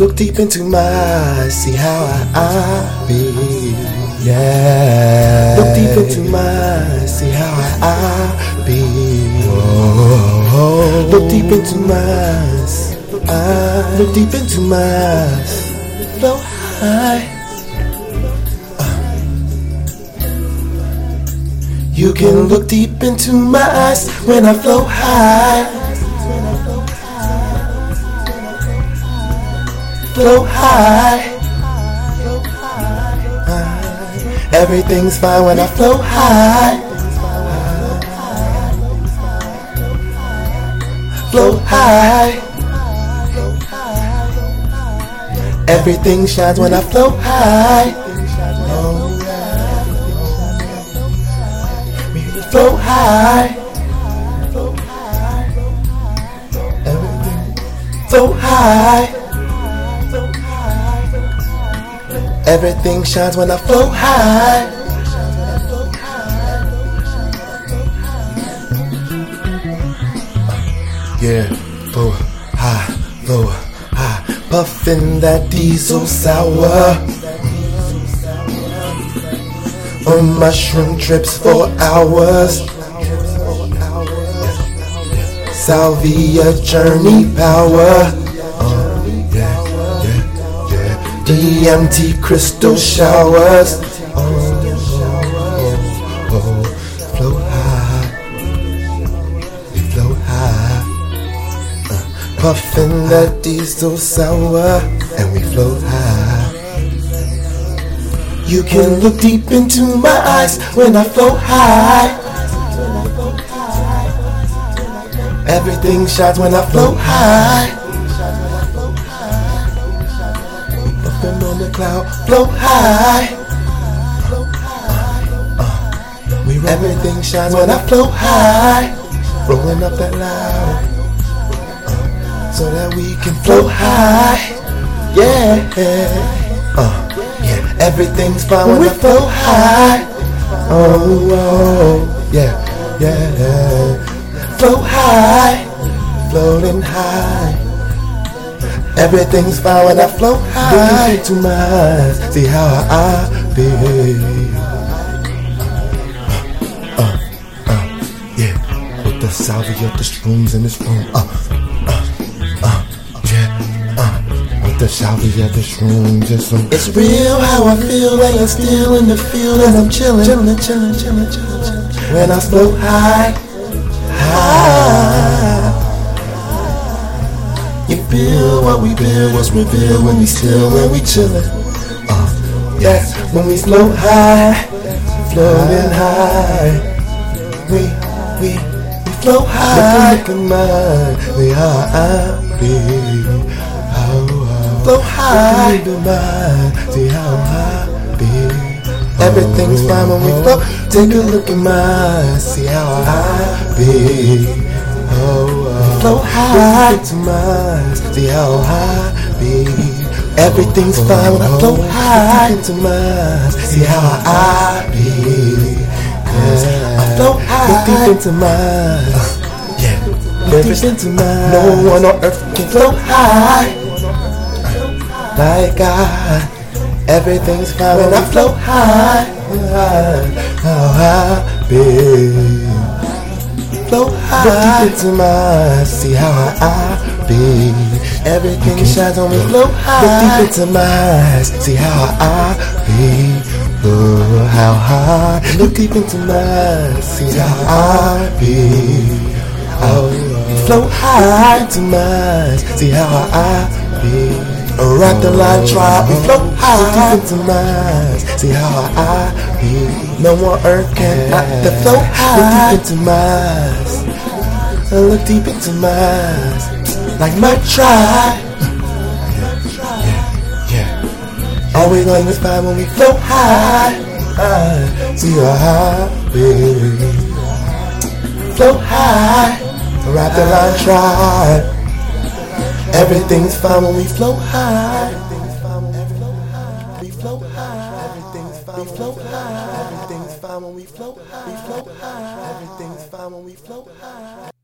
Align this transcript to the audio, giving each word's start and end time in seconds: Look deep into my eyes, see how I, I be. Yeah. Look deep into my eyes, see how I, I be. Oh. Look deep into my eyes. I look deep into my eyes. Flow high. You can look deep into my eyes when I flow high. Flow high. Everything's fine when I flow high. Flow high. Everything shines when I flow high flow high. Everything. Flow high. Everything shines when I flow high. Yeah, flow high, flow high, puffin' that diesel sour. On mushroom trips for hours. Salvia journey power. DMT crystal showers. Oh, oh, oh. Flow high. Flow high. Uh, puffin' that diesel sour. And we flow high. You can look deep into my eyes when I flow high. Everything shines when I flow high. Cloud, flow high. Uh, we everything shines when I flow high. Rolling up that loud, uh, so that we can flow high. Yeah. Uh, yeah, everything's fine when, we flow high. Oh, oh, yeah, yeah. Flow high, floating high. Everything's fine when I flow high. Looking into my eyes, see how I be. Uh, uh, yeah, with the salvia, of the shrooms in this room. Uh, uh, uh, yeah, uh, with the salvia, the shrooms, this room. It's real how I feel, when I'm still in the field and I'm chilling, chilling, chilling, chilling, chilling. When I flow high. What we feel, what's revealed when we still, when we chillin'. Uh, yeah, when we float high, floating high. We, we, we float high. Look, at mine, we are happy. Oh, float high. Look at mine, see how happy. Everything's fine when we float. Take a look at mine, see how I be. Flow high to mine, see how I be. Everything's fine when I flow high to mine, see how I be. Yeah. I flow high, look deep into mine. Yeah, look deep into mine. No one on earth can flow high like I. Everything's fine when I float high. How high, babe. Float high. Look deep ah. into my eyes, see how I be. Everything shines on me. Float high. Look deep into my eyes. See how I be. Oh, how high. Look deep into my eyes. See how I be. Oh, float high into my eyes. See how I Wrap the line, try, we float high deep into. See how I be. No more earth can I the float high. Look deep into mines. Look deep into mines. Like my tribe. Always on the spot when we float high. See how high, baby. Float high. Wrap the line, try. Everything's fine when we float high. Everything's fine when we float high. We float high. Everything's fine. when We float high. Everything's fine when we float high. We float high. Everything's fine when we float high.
Look 0.00 0.16
deep 0.16 0.38
into 0.38 0.64
my 0.64 0.78
eyes, 0.78 1.54
see 1.62 1.76
how 1.76 2.04
I, 2.06 2.32
I 2.34 3.06
be. 3.06 3.76
Yeah. 4.24 5.56
Look 5.58 5.74
deep 5.76 5.94
into 5.98 6.30
my 6.30 6.38
eyes, 6.40 7.18
see 7.18 7.28
how 7.28 7.52
I, 7.52 7.68
I 7.82 8.66
be. 8.66 8.80
Oh. 9.44 11.06
Look 11.10 11.28
deep 11.28 11.52
into 11.52 11.76
my 11.80 11.96
eyes. 11.96 12.96
I 13.28 13.98
look 13.98 14.14
deep 14.14 14.32
into 14.32 14.62
my 14.62 14.78
eyes. 14.78 15.70
Flow 16.18 16.38
high. 16.38 17.36
You 21.92 22.14
can 22.14 22.48
look 22.48 22.68
deep 22.68 23.02
into 23.02 23.34
my 23.34 23.60
eyes 23.60 24.08
when 24.24 24.46
I 24.46 24.54
flow 24.54 24.84
high. 24.84 25.89
Flow 30.14 30.44
high. 30.44 31.36
Everything's 34.52 35.18
fine 35.18 35.44
when 35.44 35.58
I 35.60 35.66
flow 35.66 35.96
high. 35.96 36.80
Flow 41.30 41.56
high. 41.58 42.32
Everything 45.68 46.26
shines 46.26 46.58
when 46.58 46.74
I 46.74 46.80
flow 46.80 47.10
high 47.10 48.10
flow 52.50 52.76
high. 52.76 53.56
Everything. 56.84 57.54
Flow 58.08 58.32
high. 58.32 59.09
Everything 62.50 63.04
shines 63.04 63.36
when 63.36 63.48
I 63.48 63.56
flow 63.58 63.88
high. 63.88 64.66
Yeah, 71.22 71.46
flow 71.92 72.10
high, 72.10 72.86
flow 73.24 73.46
high, 73.46 74.24
puffin' 74.50 75.20
that 75.20 75.48
diesel 75.52 76.04
sour. 76.08 76.98
On 80.12 80.36
mushroom 80.40 80.98
trips 80.98 81.38
for 81.38 81.68
hours. 81.78 82.66
Salvia 85.52 86.60
journey 86.64 87.32
power. 87.36 88.19
DMT 91.30 92.20
crystal 92.20 92.74
showers. 92.74 93.78
Oh, 94.16 94.26
oh, 95.62 96.32
oh. 96.32 96.64
Flow 97.14 97.34
high. 97.38 98.06
Flow 99.92 100.14
high. 100.26 100.82
Uh, 101.88 102.02
puffin' 102.36 103.08
that 103.10 103.44
diesel 103.44 103.96
sour. 103.96 104.80
And 105.18 105.32
we 105.32 105.38
flow 105.54 105.78
high. 105.84 106.50
You 108.46 108.64
can 108.64 108.98
look 108.98 109.20
deep 109.20 109.52
into 109.52 109.96
my 109.96 110.10
eyes 110.10 110.60
when 110.74 110.96
I 110.96 111.04
flow 111.04 111.36
high. 111.36 112.10
Everything 115.46 116.08
shines 116.08 116.40
when 116.40 116.54
I 116.54 116.66
flow 116.66 116.94
high. 116.94 117.79
Cloud, 121.80 122.04
flow 122.26 122.44
high. 122.44 123.26
Uh, 125.58 126.44
we 126.46 126.54
everything 126.68 127.22
shines 127.22 127.54
when 127.54 127.70
I 127.70 127.78
flow 127.88 128.04
high. 128.04 128.92
Rolling 129.48 129.82
up 129.82 129.94
that 129.96 130.12
loud, 130.12 130.84
uh, 131.88 132.52
so 132.52 132.70
that 132.70 132.94
we 132.94 133.16
can 133.24 133.34
flow 133.44 133.66
high. 133.66 134.36
Yeah. 135.16 135.72
Uh, 136.76 136.92
yeah, 137.42 137.74
everything's 137.80 138.44
fine 138.44 138.68
when, 138.68 138.80
we 138.80 138.88
flow 138.90 139.24
high. 139.24 140.04
Oh, 140.68 141.28
oh, 141.32 142.30
yeah, 142.30 142.52
yeah. 143.00 144.58
Flow 144.58 144.76
high, 144.76 145.64
floating 146.30 146.82
high. 146.82 147.69
Everything's 148.96 149.60
fine 149.60 149.86
when 149.86 150.00
I 150.00 150.06
flow 150.06 150.34
high. 150.52 151.12
Looking 151.12 151.18
into 151.20 151.42
my 151.42 151.54
eyes, 151.54 152.34
see 152.34 152.46
how 152.46 152.66
I 152.90 153.28
be. 153.54 153.66
Uh, 156.98 157.16
uh, 157.66 157.84
yeah, 158.36 159.04
with 159.04 159.20
the 159.20 159.28
salvia, 159.28 159.88
of 159.90 159.96
the 159.96 160.04
shrooms 160.04 160.54
in 160.54 160.62
this 160.62 160.80
room. 160.80 161.06
Uh, 161.14 161.26
uh, 161.86 162.04
uh, 162.62 162.84
yeah, 163.32 163.96
uh, 163.98 164.66
with 164.66 164.78
the 164.78 164.88
salvia, 164.88 165.48
the 165.48 165.60
shrooms, 165.60 166.28
this 166.28 166.52
room. 166.52 166.68
It's 166.70 166.88
real 166.94 167.40
how 167.40 167.64
I 167.66 167.76
feel, 167.76 168.18
when 168.18 168.38
I'm 168.38 168.46
still 168.46 168.96
in 168.96 169.08
the 169.08 169.16
field 169.16 169.60
and 169.60 169.76
I'm 169.78 169.88
chilling, 169.90 170.26
chilling, 170.26 170.56
chilling, 170.58 170.94
chilling, 170.94 171.30
chilling. 171.32 172.12
When 172.12 172.30
I 172.30 172.40
flow 172.40 172.72
high. 172.76 173.49
What 178.62 178.82
we 178.82 178.94
feel, 178.96 179.32
what's 179.32 179.50
revealed 179.50 180.04
when 180.04 180.18
we 180.18 180.26
still, 180.26 180.70
when 180.72 180.90
we 180.92 181.00
chillin'. 181.00 181.44
Uh, 182.08 182.78
yeah, 182.80 183.00
when 183.32 183.46
we 183.46 183.56
float 183.56 183.96
high, 183.96 184.54
floating 185.32 185.90
high. 185.90 186.96
We, 187.70 187.86
we, 188.40 188.50
we 189.04 189.12
float 189.22 189.46
high. 189.48 190.16
Look, 190.20 190.28
at 190.28 190.36
mine, 190.36 191.16
we 191.38 191.52
are 191.52 191.86
happy. 191.88 192.76
Oh, 193.96 194.80
float 194.84 195.02
high. 195.02 195.76
Look 195.84 195.86
at 195.86 196.04
mine, 196.04 196.92
see 196.92 197.08
how 197.08 197.36
happy. 197.36 198.70
Everything's 199.22 199.86
fine 199.86 200.08
when 200.08 200.20
we 200.24 200.32
float. 200.42 200.62
Take 200.90 201.14
a 201.14 201.22
look 201.22 201.48
at 201.50 201.56
mine, 201.56 202.40
see 202.40 202.66
how 202.66 203.04
I 203.06 203.74
be. 203.78 204.69
Flow 206.00 206.16
high 206.16 206.96
to 206.96 207.14
mine, 207.14 207.96
see 208.14 208.26
how 208.26 208.56
I 208.64 209.36
be. 209.38 209.66
Everything's 210.40 210.96
fine 210.96 211.32
when 211.32 211.42
I 211.42 211.58
flow 211.58 211.76
high 211.76 212.56
to 212.62 212.72
mine, 212.72 213.50
see 213.50 213.84
how 213.84 214.00
I 214.24 214.88
be. 214.92 215.76
Yeah. 215.76 217.00
I 217.00 217.16
flow 217.16 217.34
high, 217.36 217.68
look 217.68 217.84
deep 217.84 218.16
into 218.16 218.32
mine. 218.32 219.12
Yeah, 219.76 220.00
look 220.48 220.64
deep 220.64 220.84
into 220.84 221.08
mine. 221.10 221.52
No 221.52 221.60
one 221.92 222.04
on 222.06 222.24
earth 222.24 222.40
can 222.56 222.66
flow 222.70 222.92
high 222.92 223.68
like 225.36 225.80
I. 225.80 226.48
Everything's 227.08 227.72
fine 227.72 227.96
when 227.98 228.14
I 228.14 228.24
float 228.30 228.56
high. 228.56 229.24
How 230.62 230.88
high, 230.96 231.68
babe. 231.68 232.49
Float 233.90 234.12
high. 234.14 234.44
Look 234.44 234.54
deep 234.54 234.70
ah. 234.70 234.86
into 234.86 235.12
my 235.18 235.24
eyes, 235.24 236.00
see 236.00 236.12
how 236.12 236.30
I 236.62 237.26
be. 237.26 237.74
Everything 238.24 238.84
shines 238.84 239.18
on 239.18 239.32
me. 239.32 239.38
Float 239.48 239.72
high. 239.72 240.06
Look 240.06 240.46
deep 240.46 240.62
into 240.62 240.72
my 240.72 240.80
eyes. 240.80 241.48
See 241.64 241.74
how 241.74 242.16
I 242.20 242.54
be. 242.86 243.42
Oh, 243.82 244.46
how 244.52 244.74
high. 244.74 245.56
Look 245.58 245.74
deep 245.74 245.96
into 245.96 246.18
my 246.18 246.38
eyes. 246.38 247.02
See 247.02 247.36
how 247.36 247.50
I 247.66 248.30
be. 248.38 249.30
Oh, 249.82 250.06
float 250.66 250.88
high 250.92 251.64
into 251.64 251.80
my 251.80 251.98
eyes. 251.98 252.62
See 252.78 252.90
how 252.90 253.08
I 253.32 253.79
Wrap 255.00 255.22
the 255.22 255.30
line, 255.30 255.66
try, 255.66 256.06
we 256.08 256.14
float 256.24 256.54
high 256.56 257.16
deep 257.16 257.36
into. 257.44 258.22
See 258.38 258.50
how 258.50 258.88
I 258.96 259.32
be. 259.60 260.22
No 260.22 260.36
more 260.36 260.58
earth 260.64 260.94
can 260.94 261.32
I 261.32 261.44
the 261.62 261.70
float 261.82 262.04
high. 262.12 262.72
Look 262.72 262.84
deep 262.84 262.88
into 262.88 262.96
mines. 263.04 263.92
Look 264.92 265.24
deep 265.26 265.46
into 265.46 265.72
mines. 265.72 266.64
Like 267.20 267.36
my 267.38 267.54
tribe. 267.68 268.46
Always 271.72 272.06
on 272.08 272.26
the 272.26 272.32
spot 272.32 272.64
when 272.64 272.76
we 272.76 272.84
float 272.84 273.18
high. 273.20 273.94
See 275.16 275.32
how 275.32 275.54
high, 275.56 276.08
baby. 276.32 277.12
Float 278.56 278.80
high. 278.80 279.56
Wrap 280.12 280.32
the 280.34 280.44
line, 280.46 280.78
try. 280.78 281.79
Everything's 282.94 283.56
fine 283.60 283.82
when 283.84 283.96
we 283.96 284.04
float 284.04 284.38
high. 284.38 285.10
Everything's 285.12 285.60
fine 285.62 285.82
when 285.82 285.92
we 285.92 286.16
float 286.18 286.36
high. 286.50 287.00
We 287.02 287.10
float 287.10 287.42
high. 287.52 288.04
Everything's 288.10 288.60
fine. 288.64 288.76
when 288.76 288.86
We 288.86 288.96
float 288.96 289.18
high. 289.22 289.92
Everything's 289.92 290.38
fine 290.38 290.62
when 290.62 290.74
we 290.74 290.84
float 290.84 291.18
high. 291.30 291.50
We 291.50 291.56
float 291.66 291.96
high. 292.00 292.50
Everything's 292.50 293.04
fine 293.08 293.32
when 293.32 293.44
we 293.44 293.54
float 293.54 293.88
high. 294.00 294.59